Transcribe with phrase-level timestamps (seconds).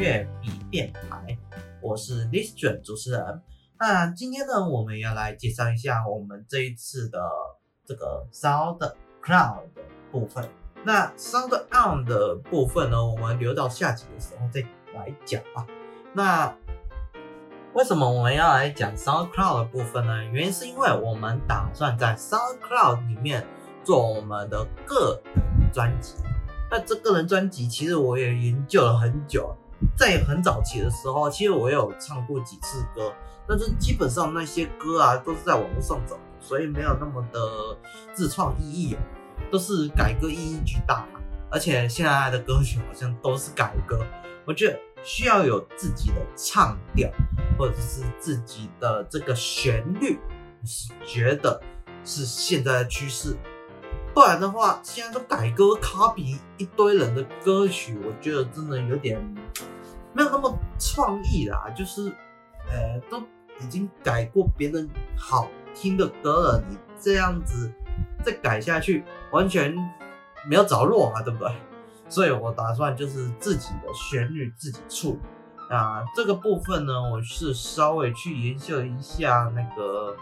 [0.00, 1.36] 乐笔电台，
[1.82, 3.42] 我是 Lister 主持人。
[3.78, 7.20] 那今天呢，我们要来介绍一下我们这一次的
[7.84, 10.48] 这个 SoundCloud 的部分。
[10.84, 14.62] 那 SoundOn 的部分呢，我们留到下集的时候再
[14.94, 15.66] 来讲吧。
[16.14, 16.56] 那
[17.74, 20.24] 为什么我们要来讲 SoundCloud 的部分呢？
[20.32, 23.46] 原因是因为我们打算在 SoundCloud 里面
[23.84, 26.14] 做我们的个人专辑。
[26.70, 29.54] 那这个人专辑其实我也研究了很久，
[30.00, 33.12] 在很早期的时候，其实我有唱过几次歌，
[33.46, 37.38] 但是基本上那些歌啊都是在网络上找，所以没有那么的
[38.14, 38.96] 自创意义，
[39.52, 41.06] 都是改歌意义巨大。
[41.50, 44.02] 而且现在的歌曲好像都是改歌，
[44.46, 47.10] 我觉得需要有自己的唱调，
[47.58, 50.18] 或者是自己的这个旋律，
[50.64, 51.60] 是觉得
[52.06, 53.36] 是现在的趋势。
[54.14, 59.22] 不然的话，现在都改歌卡比一堆人的歌曲，我觉得真的有点
[60.12, 61.70] 没有那么创意啦。
[61.76, 62.12] 就是，
[62.68, 63.20] 呃，都
[63.60, 67.72] 已经改过别人好听的歌了，你这样子
[68.22, 69.74] 再改下去，完全
[70.46, 71.52] 没有着落啊，对不对？
[72.08, 76.04] 所以我打算就是自己的旋律自己处理啊。
[76.14, 80.16] 这个部分呢，我是稍微去研究一下那个。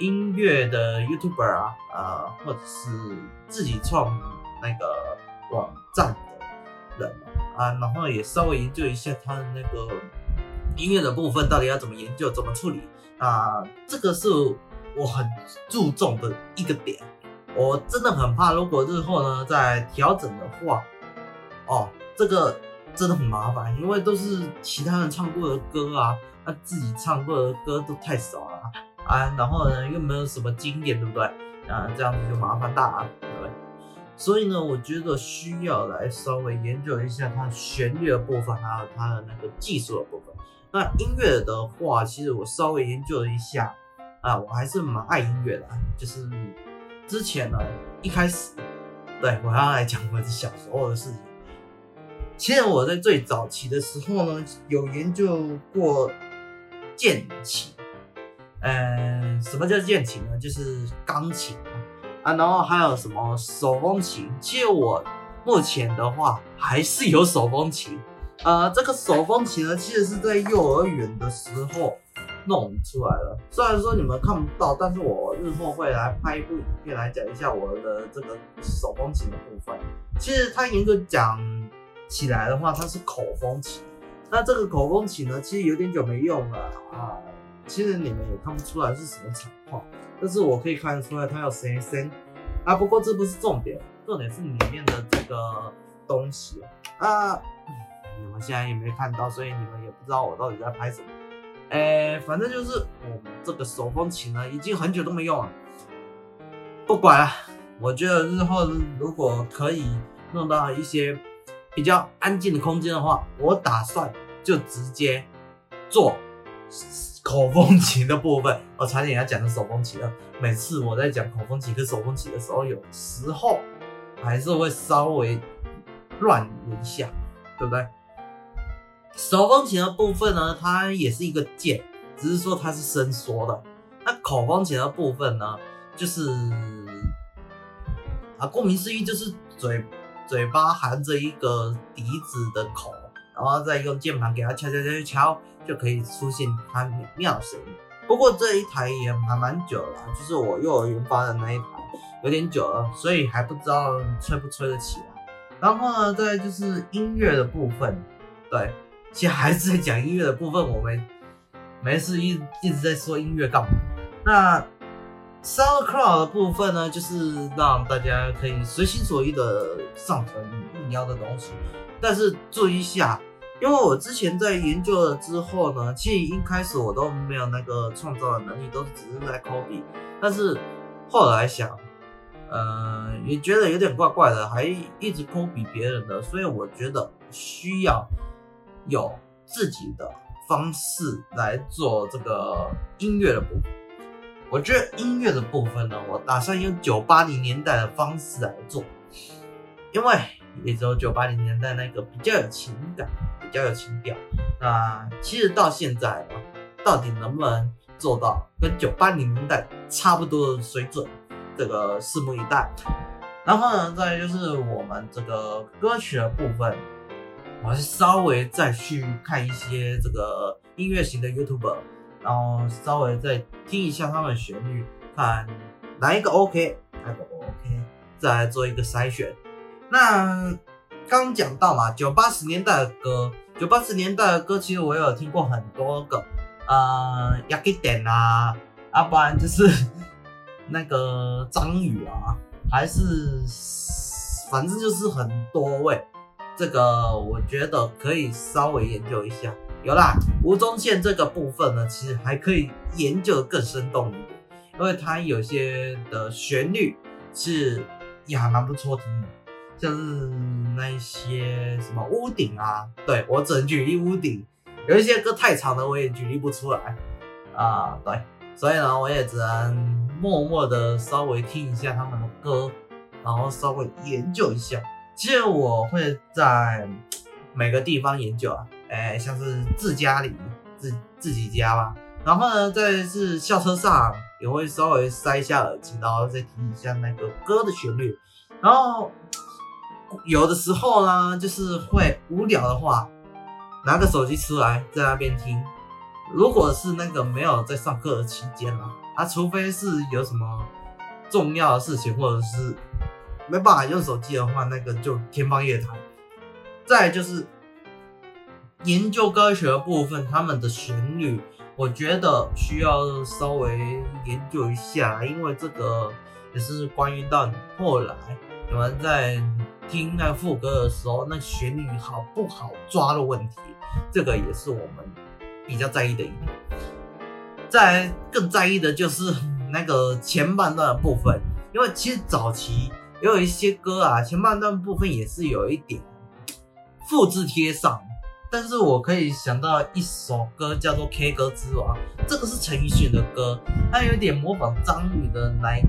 [0.00, 3.18] 音乐的 YouTuber 啊，呃，或者是
[3.48, 4.16] 自己创
[4.62, 5.18] 那个
[5.50, 6.14] 网站
[7.58, 9.92] 啊，然后也稍微研究一下他的那个
[10.76, 12.80] 音乐的部分到底要怎么研究、怎么处理
[13.18, 14.28] 啊，这个是
[14.96, 15.28] 我很
[15.68, 16.96] 注重的一个点。
[17.56, 20.84] 我真的很怕，如果日后呢再调整的话，
[21.66, 22.56] 哦，这个
[22.94, 28.72] 真的很麻烦，因为都是其他人唱过的歌啊，那自己唱过的歌都太少了。
[29.04, 31.24] 啊，然后呢，又没有什么经验，对不对？
[31.66, 33.06] 啊，这样子就麻烦大了，
[34.18, 40.34] 所以呢，我觉得需要来稍微研究一下它旋律的部分，还有它的那个技术的部分。
[40.72, 43.72] 那音乐的话，其实我稍微研究了一下，
[44.20, 45.68] 啊，我还是蛮爱音乐的。
[45.96, 46.28] 就是
[47.06, 47.58] 之前呢，
[48.02, 48.56] 一开始，
[49.20, 51.20] 对，我要来讲我是小时候的事情。
[52.36, 56.10] 其实我在最早期的时候呢，有研究过
[56.96, 57.72] 键琴。
[58.60, 60.36] 呃，什么叫键琴呢？
[60.40, 61.56] 就是钢琴
[62.36, 64.30] 然后还有什么手风琴。
[64.40, 65.02] 其实我
[65.44, 67.98] 目前的话还是有手风琴。
[68.44, 71.96] 呃，这个手风琴呢，其实是在幼儿园的时候
[72.44, 73.36] 弄出来的。
[73.50, 79.76] 虽然说你们看不到，但是我日后会来拍一部影片来讲一下我的这个手风琴的部分。
[80.20, 81.40] 其实它严格讲
[82.08, 83.82] 起来的话，它是口风琴。
[84.30, 86.58] 那这个口风琴呢，其实有点久没用了
[86.92, 87.18] 啊。
[87.66, 89.82] 其实你们也看不出来是什么情况，
[90.20, 92.10] 但是我可以看得出来它有声声
[92.64, 92.74] 啊。
[92.74, 95.72] 不过这不是重点，重点是里面的这个
[96.06, 96.62] 东西
[96.98, 97.40] 啊。
[98.20, 101.06] 你们现在也没看到，所以你们也不知道我到底在拍什么。
[101.70, 105.48] 哎，反正就是我们这个手风琴呢，已经很久都没用了。
[106.86, 107.30] 不管了，
[107.78, 108.68] 我觉得日后
[108.98, 109.86] 如果可以
[110.32, 111.16] 弄到一些
[111.74, 114.12] 比较安静的空间的话，我打算
[114.42, 115.24] 就直接
[115.88, 116.16] 做。
[117.28, 120.10] 口风琴的部分， 我差点要讲的手风琴了。
[120.40, 123.60] 每次我在讲口风琴跟手风琴的时候，有时候
[124.22, 125.38] 还是会稍微
[126.20, 127.06] 乱一下，
[127.58, 127.86] 对不对？
[129.14, 131.84] 手风琴的部分呢，它也是一个键，
[132.16, 133.62] 只是说它是伸缩的。
[134.06, 135.58] 那口风琴的部分呢，
[135.98, 136.30] 就是
[138.38, 139.84] 啊，顾名思义就是嘴
[140.26, 142.90] 嘴巴含着一个笛子的口。
[143.38, 147.58] 然后再用键盘给它敲敲敲敲敲，就可以出现它美妙声。
[148.06, 151.64] 不过这一台也还蛮久了，就是我幼儿园发的那一台，
[152.24, 155.06] 有点久了，所以还不知道吹不吹得起来。
[155.60, 158.02] 然后呢，再就是音乐的部分，
[158.50, 158.72] 对，
[159.12, 161.04] 其实还是在讲音乐的部分，我们
[161.82, 163.68] 没事一一直在说音乐干嘛？
[164.24, 164.64] 那
[165.42, 170.36] SoundCloud 的部分呢，就是让大家可以随心所欲的上传
[170.86, 171.52] 你要的东西，
[172.00, 173.20] 但是注意一下。
[173.60, 179.82] 因为我之前在研究了之后呢，其实一开始我都没有那个创造的能力，都只是在 copy。
[180.20, 180.56] 但是
[181.08, 181.76] 后来想，
[182.48, 184.64] 呃，也觉得有点怪怪的，还
[185.00, 188.08] 一直 copy 别人的，所以我觉得需要
[188.86, 189.12] 有
[189.44, 190.08] 自己的
[190.48, 193.62] 方式来做这个音乐的部分。
[194.50, 198.82] 我觉得音乐的部分呢，我打算用九八零年代的方式来做，
[199.92, 200.14] 因为
[200.64, 203.08] 也只有九八零年代那个比较有情感。
[203.40, 204.14] 比较有情调，
[204.60, 206.36] 那其实到现在啊，
[206.84, 211.08] 到底能不能做到跟九八零年代差不多的水准，
[211.56, 212.70] 这个拭目以待。
[213.46, 216.76] 然后呢，再就是我们这个歌曲的部分，
[217.62, 221.74] 我还是稍微再去看一些这个音乐型的 YouTube，
[222.20, 224.84] 然后稍微再听一下他们旋律，
[225.16, 225.46] 看
[225.98, 227.80] 哪一个 OK，哪一个 OK，
[228.18, 229.34] 再来做一个筛选。
[229.90, 230.52] 那
[231.08, 236.22] 刚讲到嘛，九八十年代的歌，九八十年代的歌，其实我有听过很多个，
[236.66, 238.54] 呃，亚克点啊，
[238.94, 239.66] 要不然就是
[240.68, 242.36] 那个张宇啊，
[242.70, 243.42] 还是
[244.50, 246.04] 反正就是很多位。
[246.56, 249.54] 这个我觉得可以稍微研究一下。
[249.84, 254.24] 有啦，吴宗宪这个部分呢，其实还可以研究得更生动一点，
[254.74, 256.96] 因为它有些的旋律
[257.32, 257.82] 是
[258.26, 259.28] 也还蛮不错听的，
[259.78, 260.28] 像是
[260.76, 264.44] 那一些什么屋顶啊，对，我只能举例屋顶，
[264.88, 266.96] 有一些歌太长了，我也举例不出来
[267.54, 268.20] 啊，对，
[268.56, 269.76] 所以呢，我也只能
[270.20, 272.70] 默默的稍微听一下他们的歌，
[273.24, 274.82] 然后稍微研究一下。
[275.16, 276.88] 其实我会在
[277.54, 280.34] 每个地方研究啊，哎，像是自家里
[280.76, 281.94] 自自己家吧，
[282.24, 288.16] 然后呢，在是校车上也会稍微塞一下耳机，然后再听一下那个歌的旋律。
[288.60, 289.10] 然后
[290.24, 293.08] 有的时候呢，就是会无聊的话，
[293.84, 295.62] 拿个手机出来在那边听。
[296.32, 300.66] 如果是那个没有在上课的期间啊，啊，除非是有什么
[301.30, 302.74] 重要的事情，或者是。
[303.50, 305.96] 没办法用手机的话，那个就天方夜谭。
[306.84, 307.46] 再就是
[308.84, 311.40] 研究歌曲的部分，他们的旋律，
[311.74, 313.78] 我觉得需要稍微
[314.26, 316.12] 研究一下，因为这个
[316.52, 318.14] 也是关于到你后来
[318.70, 319.42] 你们在
[319.88, 323.56] 听那副歌的时候，那旋律好不好抓的问题，
[324.12, 325.04] 这个也是我们
[325.66, 326.32] 比较在意的一点。
[327.68, 329.34] 再更在意的就是
[329.70, 331.40] 那个前半段的部分，
[331.72, 332.90] 因为其实早期。
[333.20, 336.00] 也有一些歌啊，前半段部分也是有一点
[337.08, 338.00] 复制贴上，
[338.48, 341.96] 但是我可以想到一首歌叫做《K 歌之王》，
[342.28, 343.60] 这个是陈奕迅的歌，
[343.90, 345.80] 它有点模仿张宇的那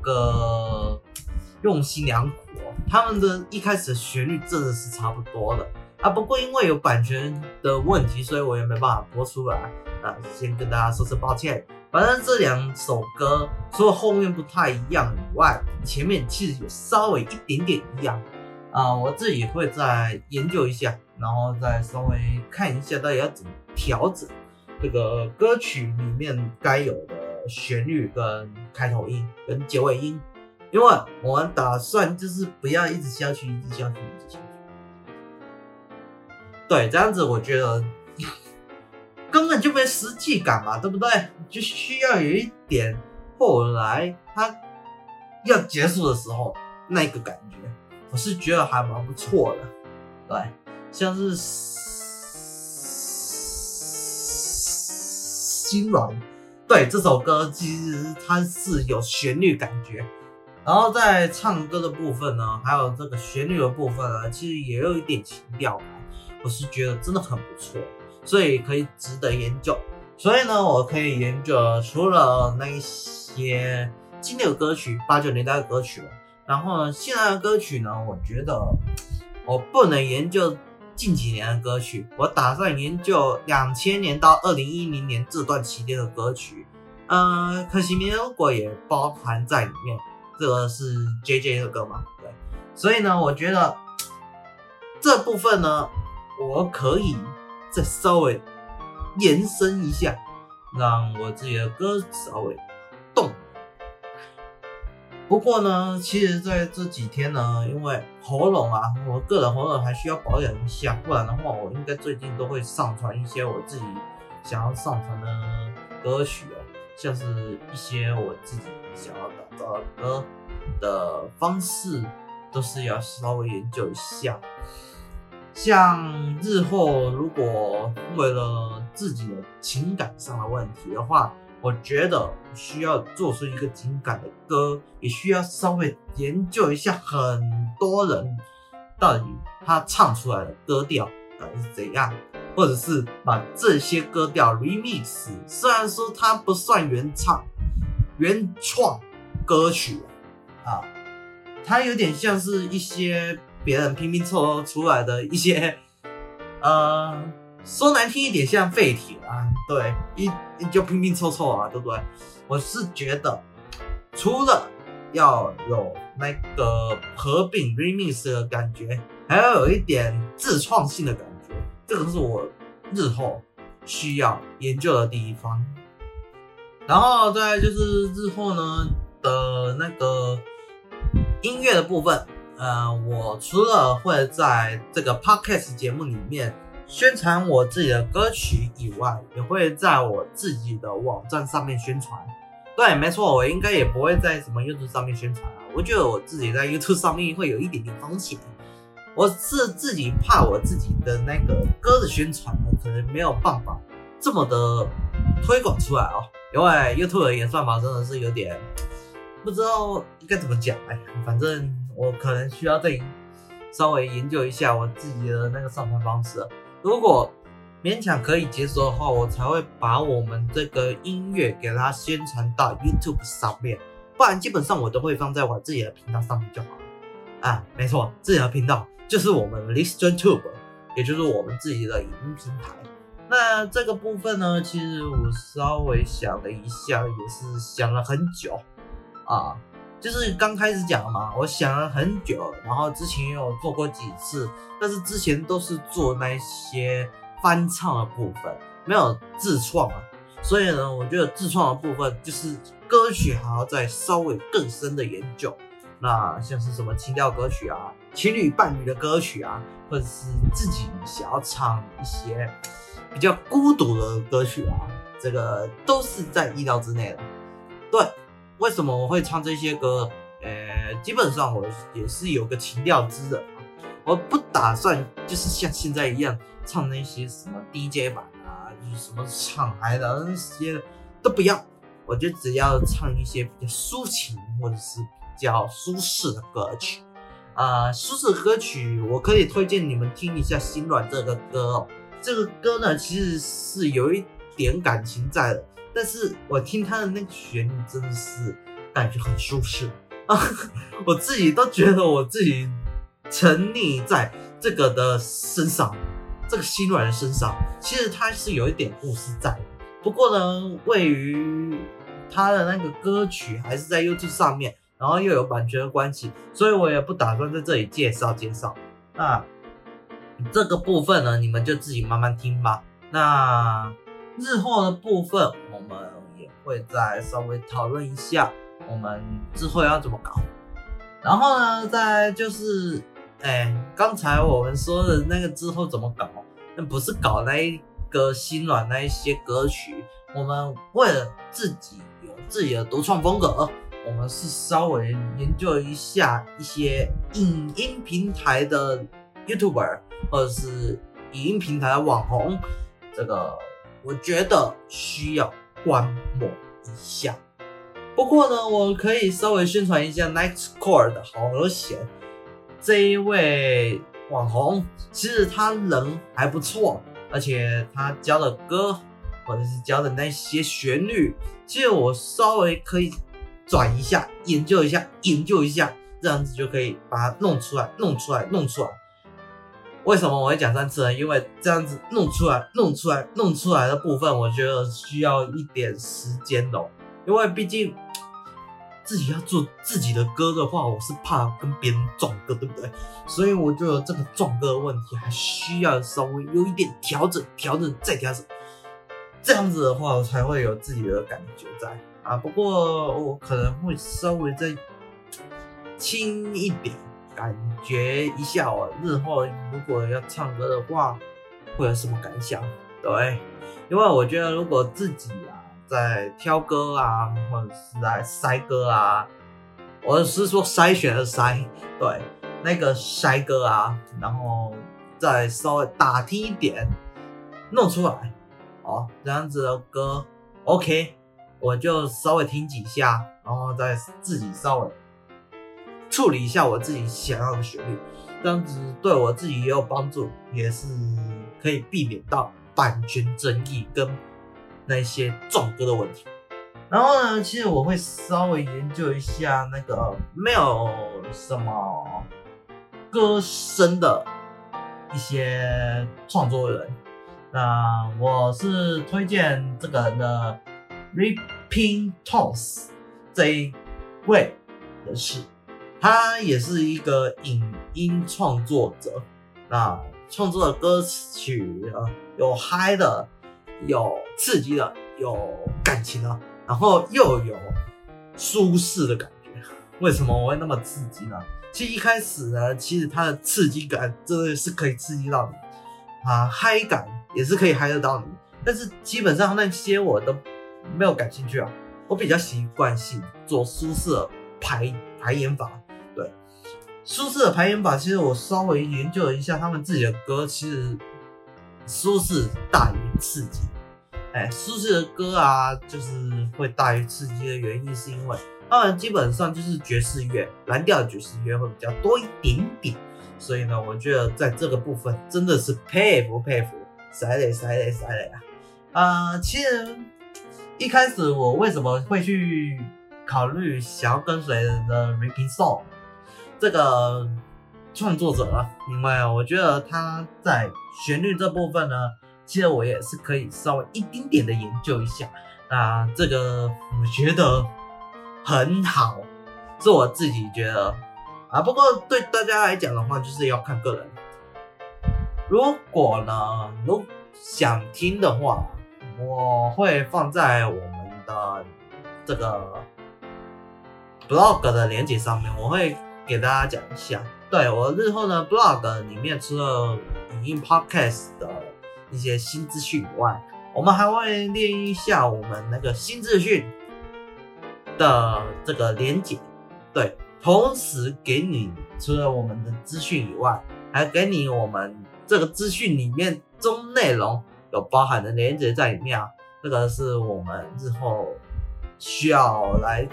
[0.00, 0.98] 个
[1.62, 2.36] 用心良苦，
[2.88, 5.66] 他们的一开始的旋律真的是差不多的
[6.00, 9.70] 啊，不过因为有版权的问题，所以我也没办法播出来
[10.02, 11.64] 啊，先跟大家说声抱歉。
[11.90, 18.22] 反正这两首歌除了后面不太一样以外，前面其实有稍微一点点一样
[18.70, 22.18] 啊，我自己会再研究一下，然后再稍微
[22.48, 24.28] 看一下到底要怎么调整
[24.80, 30.18] 这个歌曲里面该有的旋律跟开头音跟结尾音，
[30.70, 30.86] 因为
[31.22, 34.44] 我们打算就是不要一直下去，一直下去，一直下去。
[36.68, 37.84] 对，这样子我觉得。
[39.32, 41.08] 根本就没实际感嘛，对不对？
[41.48, 42.98] 就需要有一点
[43.38, 44.52] 后来他
[45.44, 46.52] 要结束的时候
[46.88, 47.56] 那个感觉，
[48.10, 49.58] 我是觉得还蛮不错的。
[50.28, 50.42] 对，
[50.90, 51.36] 像是
[55.70, 56.20] 心软，
[56.66, 60.04] 对，这首歌其实它是有旋律感觉，
[60.70, 65.76] 然后在唱歌的部分呢，还有这个旋律的部分呢，其实也有一点情调，
[66.44, 67.80] 我是觉得真的很不错。
[68.24, 69.76] 所以可以值得研究，
[70.16, 76.08] 所以呢，我可以研究除了那一些经典歌曲，八九年代的歌曲了，
[76.46, 78.64] 然后呢，现在的歌曲呢，我觉得
[79.44, 80.56] 我不能研究
[80.94, 86.64] 近几年的歌曲，我打算研究两千年到二零一零年这段期间的歌曲，
[87.08, 89.98] 呃，可惜没有果也包含在里面，
[90.40, 92.32] 这个是 JJ 的歌嘛，对，
[92.74, 93.76] 所以呢，我觉得
[95.00, 95.88] 这部分呢，
[96.40, 97.14] 我可以。
[97.72, 98.42] 再稍微
[99.20, 100.12] 延伸一下，
[100.76, 102.56] 让我自己的歌稍微
[103.14, 103.30] 动。
[105.28, 113.84] 不过呢，其实在这几天呢，因为喉咙啊，我个人喉咙还需要保养一下，不然的话，我应该最近都会上传一些我自己
[114.42, 116.58] 想要上传的歌曲哦，
[117.02, 118.64] 像是一些我自己
[118.94, 120.22] 想要打造的歌
[120.82, 122.04] 的方式，
[122.52, 124.38] 都是要稍微研究一下。
[125.54, 137.40] 像日后如果为了自己的情感上的问题的话，我觉得需要做出一个情感的歌，也需要稍微研究一下很
[137.78, 138.36] 多人
[138.98, 139.24] 到底
[139.64, 142.12] 他唱出来的歌调到底是怎样，
[142.56, 147.44] 或者是把这些歌调 remix，虽然说它不算原唱、
[148.18, 149.00] 原创
[149.44, 150.00] 歌曲
[150.64, 150.80] 啊，
[151.64, 153.38] 它有点像是一些。
[153.62, 155.76] 别人拼拼凑凑出来的一些，
[156.62, 157.22] 呃，
[157.62, 160.30] 说难听一点像废铁啊，对，一
[160.72, 162.00] 就拼拼凑凑啊，对不对？
[162.48, 163.38] 我是觉得，
[164.14, 164.66] 除了
[165.12, 171.26] 要有那个合并 remix 的感觉，还要有一点自创性的感，
[171.90, 172.46] 这个是我
[172.94, 173.42] 日后
[173.84, 175.60] 需要研究的地方。
[176.86, 178.86] 然后再就是日后呢
[179.20, 180.38] 的那个
[181.42, 182.24] 音乐的部分，
[182.56, 186.54] 呃，我除了会在这个 podcast 节目里面
[186.86, 192.16] 宣传我自己的歌曲以外，也会在我自己的网站上面宣传。
[192.76, 195.58] 对，没错，我应该也不会在什么 YouTube 上面宣传啊。
[195.74, 198.38] 我觉得我自己在 YouTube 上面会有一点点风险。
[199.16, 203.78] 我是自己怕我自己的那个歌的宣传呢，可能没有办法
[204.20, 204.86] 这么的
[205.42, 206.22] 推广出来哦。
[206.54, 208.58] 因为 YouTube 的演算法真的是有点
[209.44, 212.98] 不知道应该怎么讲哎，反正我可能需要再
[213.72, 216.44] 稍微研究一下我自己的那个上传方式。
[216.82, 217.30] 如果
[217.82, 223.78] 勉强可以接受的话，我才会把我们这个音乐给它宣传到 YouTube 上面，
[224.16, 226.82] 不然基本上我都会放在我自己的频道上面就好了。
[227.40, 228.86] 啊，没错，自己的频道。
[229.08, 230.42] 就是我们 ListenTube，
[230.96, 232.74] 也就是我们自己的影音平台。
[233.28, 238.60] 那这个部分呢，其实我稍微想了一下，也是想了很久
[239.24, 239.56] 啊。
[240.00, 244.48] 就是刚开始讲嘛，我想了很久，然后之前也有做过几次，
[244.80, 247.08] 但是之前都是做那些
[247.42, 249.96] 翻唱的部分，没有自创啊。
[250.42, 252.56] 所以呢，我觉得自创的部分就是
[252.88, 255.56] 歌曲还要再稍微更深的研究。
[256.02, 262.50] 那像是什么情调歌曲啊，情侣伴侣的歌曲啊，或者是自己想要唱一些
[263.12, 264.88] 比较孤独的歌曲啊，
[265.20, 267.18] 这个都是在意料之内的。
[267.92, 268.00] 对，
[268.56, 270.10] 为什么我会唱这些歌？
[270.42, 273.44] 呃，基本上我也是有个情调之人，
[274.04, 280.82] 我不打算就是像现在一样唱那些什么 DJ 版啊，就是什么唱嗨的那些
[281.20, 281.62] 都不要，
[282.06, 285.00] 我就只要唱一些比较抒情或者是。
[285.40, 287.00] 比较舒适的歌曲，
[287.54, 291.88] 呃，舒适歌曲，我可以推荐你们听一下《心软》这个歌哦。
[292.20, 294.22] 这个歌呢，其实是有一
[294.54, 298.54] 点感情在的，但是我听它的那个旋律真的是
[298.92, 299.90] 感觉很舒适
[300.26, 300.38] 啊，
[301.06, 302.68] 我自己都觉得我自己
[303.30, 304.30] 沉溺在
[304.60, 305.96] 这个的身上，
[306.46, 309.60] 这个心软的身上，其实它是有一点故事在的。
[310.02, 311.78] 不过呢，位于
[312.30, 314.74] 它的那个歌曲还是在 YouTube 上面。
[315.00, 318.74] 然后又有版权的关系，所以我也不打算在这里介绍介绍。
[319.14, 319.42] 那
[320.52, 322.82] 这个部分呢，你们就自己慢慢听吧。
[323.10, 323.90] 那
[324.36, 325.98] 日后的部分，我们
[326.36, 328.52] 也会再稍微讨论一下，
[328.90, 329.22] 我们
[329.54, 330.32] 之后要怎么搞。
[331.22, 333.02] 然后呢，再就是，
[333.40, 336.28] 哎，刚才我们说的那个之后怎么搞，
[336.76, 337.80] 那不是搞那一
[338.10, 340.04] 个心软那一些歌曲，
[340.34, 343.66] 我们为了自己有自己的独创风格。
[344.06, 349.04] 我们是稍微研究一下一些影音平台的
[349.46, 350.98] YouTuber 或者是
[351.32, 352.58] 影音平台的网红，
[353.14, 353.58] 这个
[354.02, 355.52] 我觉得需要
[355.84, 357.36] 观摩一下。
[358.16, 361.98] 不过呢，我可以稍微宣传一下 Nightcore 的好和弦
[362.80, 368.98] 这一位网红，其实他人还不错，而且他教的歌
[369.44, 371.34] 或者是教的那些旋律，
[371.66, 373.12] 其实我稍微可以。
[373.70, 378.88] 转一下，研究一下，研究一下，这样子就可以把它弄出来，弄出来，弄出来。
[380.02, 381.14] 为什么我会讲三次呢？
[381.14, 386.84] 因为这样子弄出来，弄出来，弄出来的部分，我觉得需要一点时间的。
[387.28, 387.94] 因为毕竟
[389.04, 392.90] 自己要做自己的歌的话，我是怕跟别人撞歌，对不对？
[393.28, 398.44] 所以我觉得这个撞歌的问题还需要稍微有一点调整，调整再调整。
[399.40, 401.96] 这样子的话，我才会有自己的感觉在。
[402.30, 404.72] 啊，不过我可能会稍微再
[405.98, 406.94] 轻一点，
[407.34, 411.18] 感觉一下我日后如果要唱歌的话，
[411.76, 412.62] 会有什么感想？
[413.02, 413.36] 对，
[413.88, 415.58] 因为我觉得如果自己啊
[415.88, 419.26] 在挑歌啊，或者是在筛歌啊，
[420.06, 421.66] 我是说筛选的筛，
[421.98, 422.22] 对，
[422.62, 424.72] 那个筛歌啊，然后
[425.18, 426.86] 再稍微打听一点，
[427.72, 428.32] 弄出来，
[428.82, 430.24] 哦，这样子的歌
[430.62, 431.16] ，OK。
[431.60, 434.90] 我就稍微听几下，然后再自己稍微
[436.08, 437.98] 处理一下我自己想要的旋律，
[438.42, 440.88] 这样子对我自己也有帮助，也是
[441.62, 444.10] 可以避免到版权争议跟
[444.86, 446.24] 那些撞歌的问题。
[446.88, 450.90] 然后呢，其实我会稍微研究一下那个没有
[451.30, 452.24] 什么
[453.10, 454.24] 歌声的
[455.12, 456.88] 一些创作人，
[457.52, 460.58] 那我是推荐这个人的。
[461.14, 462.84] Ripping Toss
[463.34, 463.74] 这一
[464.26, 464.54] 位
[465.04, 465.40] 人士，
[466.00, 469.20] 他也是一个影音创作者，
[469.68, 472.06] 那创作的歌曲啊，
[472.38, 473.26] 有嗨的，
[473.86, 475.36] 有刺激的，有
[475.82, 477.56] 感情的，然后又有
[478.36, 479.50] 舒适的感觉。
[479.98, 481.36] 为什么我会那么刺激呢？
[481.72, 488.26] 其实一开始呢，其实它的刺激感真的是可以刺激到你啊，嗨感也是可以嗨得到你。
[488.64, 490.34] 但是基本上那些我都
[490.96, 491.70] 没有感兴趣啊，
[492.08, 494.28] 我比较习惯性做舒适的
[494.60, 495.70] 排排演法。
[496.14, 496.32] 对，
[497.04, 500.98] 舒适的排演法，其实我稍微研究了一下他们自己的歌，其实
[501.86, 503.60] 舒适大于刺激。
[504.32, 508.36] 哎，舒适的歌啊，就是会大于刺激的原因，是因为
[508.68, 512.94] 他们基本上就是爵士乐，蓝调的爵士乐会比较多一点点。
[513.38, 516.76] 所以呢，我觉得在这个部分真的是佩服佩服，
[517.10, 518.30] 塞雷塞雷塞雷
[518.92, 519.02] 啊！
[519.02, 519.96] 啊、其实
[520.80, 522.80] 一开始我为什么会去
[523.26, 525.82] 考虑想要跟随的 Ripping Song
[526.58, 527.28] 这个
[527.92, 528.66] 创作者呢？
[528.88, 530.70] 因为我觉得他在
[531.04, 531.94] 旋律这部分呢，
[532.46, 535.28] 其实我也是可以稍微一丁点的研究一下。
[535.68, 537.62] 那这个我觉得
[538.42, 539.18] 很好，
[539.80, 540.94] 是我自己觉得
[541.50, 541.60] 啊。
[541.60, 544.08] 不过对大家来讲的话，就是要看个人。
[545.46, 548.64] 如果呢，如想听的话。
[549.20, 551.64] 我会放在我们的
[552.24, 552.82] 这个
[554.28, 557.22] blog 的链接上面，我会给大家讲一下。
[557.50, 559.98] 对，我日后的 blog 里面，除了
[560.32, 561.50] 影音 podcast 的
[562.10, 563.42] 一些新资讯以外，
[563.74, 566.64] 我们还会列一下我们那个新资讯
[567.98, 569.38] 的这个链接。
[569.92, 573.62] 对，同时给你除了我们的资讯以外，
[573.92, 577.42] 还给你我们这个资讯里面中内容。
[577.72, 579.28] 有包含的连接在里面啊，
[579.62, 581.28] 这个是我们日后
[581.98, 583.08] 需要来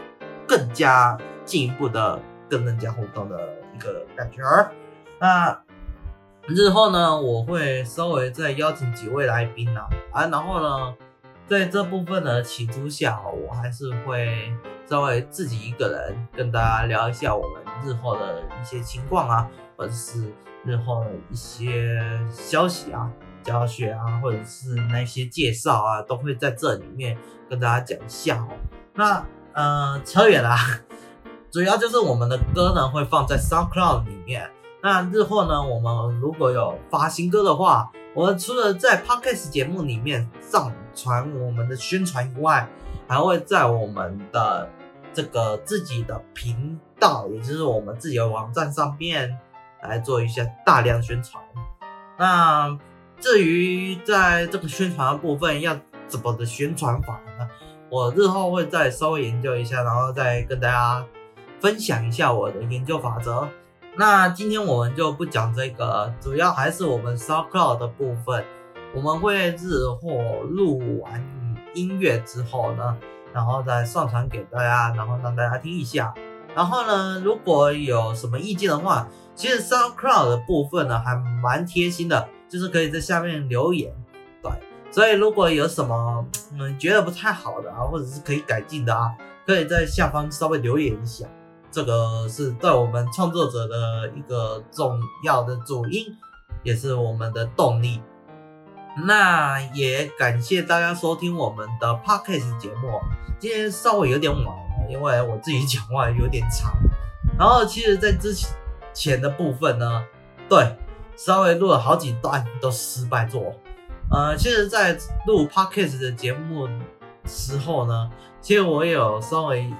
[0.47, 3.37] 更加进一步的跟人家互动的
[3.75, 4.41] 一个感觉。
[5.19, 5.61] 那
[6.47, 10.95] 日后呢，我会稍微再邀请几位来宾啊，啊，然后呢，
[11.45, 14.51] 在这部分的起初下，我还是会
[14.89, 20.31] 稍微自己一个人跟大家聊一下我们日后的一些情况啊，或者是
[20.63, 22.01] 日后的一些
[22.31, 23.11] 消息啊。
[23.47, 27.17] 教学啊，或者是那些介绍啊，都会在这里面
[27.49, 28.49] 跟大家讲一下哦。
[28.93, 30.53] 那呃，扯远了，
[31.49, 34.49] 主要就是我们的歌呢会放在 SoundCloud 里面。
[34.83, 42.67] 那日后呢，我们如果有发新歌的话，我们除了在 Podcast 节目里面上传我们的宣传以外，
[43.07, 44.69] 还会在我们的
[45.13, 49.35] 这个自己的频道，也就是我们自己的网站上面
[49.81, 51.41] 来做一些大量宣传。
[52.19, 52.77] 那
[53.19, 55.77] 至于在这个宣传的部分要
[56.07, 57.47] 怎么的宣传法呢？
[57.89, 61.05] 我日后会再稍微研究一下，然后再跟大家
[61.59, 63.47] 分享一下我的研究法则。
[63.95, 68.45] 那今天我们就不讲这个，主要还是我们 SoundCloud 的部分。
[68.93, 71.25] 我们会日后录完
[71.73, 72.97] 音乐之后呢，
[73.33, 76.13] 然后再上传给大家，然后让大家听一下。
[76.55, 82.29] 然后呢，如果有什么意见的话，其实 SoundCloud 的部分呢还蛮贴心的。
[82.49, 83.93] 就是可以在下面留言，
[84.41, 84.51] 对，
[84.89, 89.13] 所以如果有什么嗯觉得不太好的啊，或者是可以改进的啊，
[89.45, 91.25] 可以在下方稍微留言一下，
[91.69, 96.05] 这个是对我们创作者的一个重要的主因，
[96.63, 98.01] 也是我们的动力。
[99.05, 102.99] 那也感谢大家收听我们的 Podcast 节目，
[103.37, 106.73] 今天稍微有点晚了，因为我自己讲话有点长，
[107.37, 108.33] 然后其实在之
[108.93, 110.03] 前的部分呢，
[110.47, 110.75] 对。
[111.17, 113.53] 稍微录了好几段都失败做，
[114.11, 116.69] 呃，其实，在录 podcast 的节目
[117.25, 119.73] 时候呢，其实我有稍微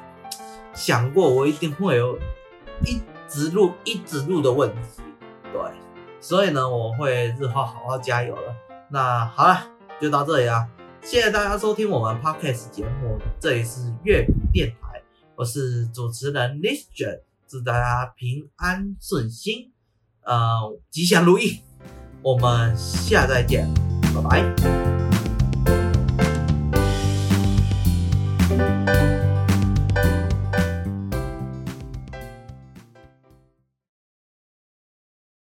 [0.74, 2.18] 想过，我一定会有
[2.84, 5.04] 一直录、一直录的问题，
[5.54, 5.62] 对，
[6.20, 8.56] 所以呢，我会日后好好加油了。
[8.90, 9.64] 那好了，
[10.02, 10.68] 就到这里啦，
[11.02, 15.04] 谢谢大家收听我们 podcast 节目，这里是粤语电台，
[15.36, 19.72] 我是主持人 Listen，祝大家平安顺心。
[20.28, 20.60] 呃，
[20.92, 21.62] 吉祥如意，
[22.22, 23.66] 我们下再见，
[24.14, 25.17] 拜拜。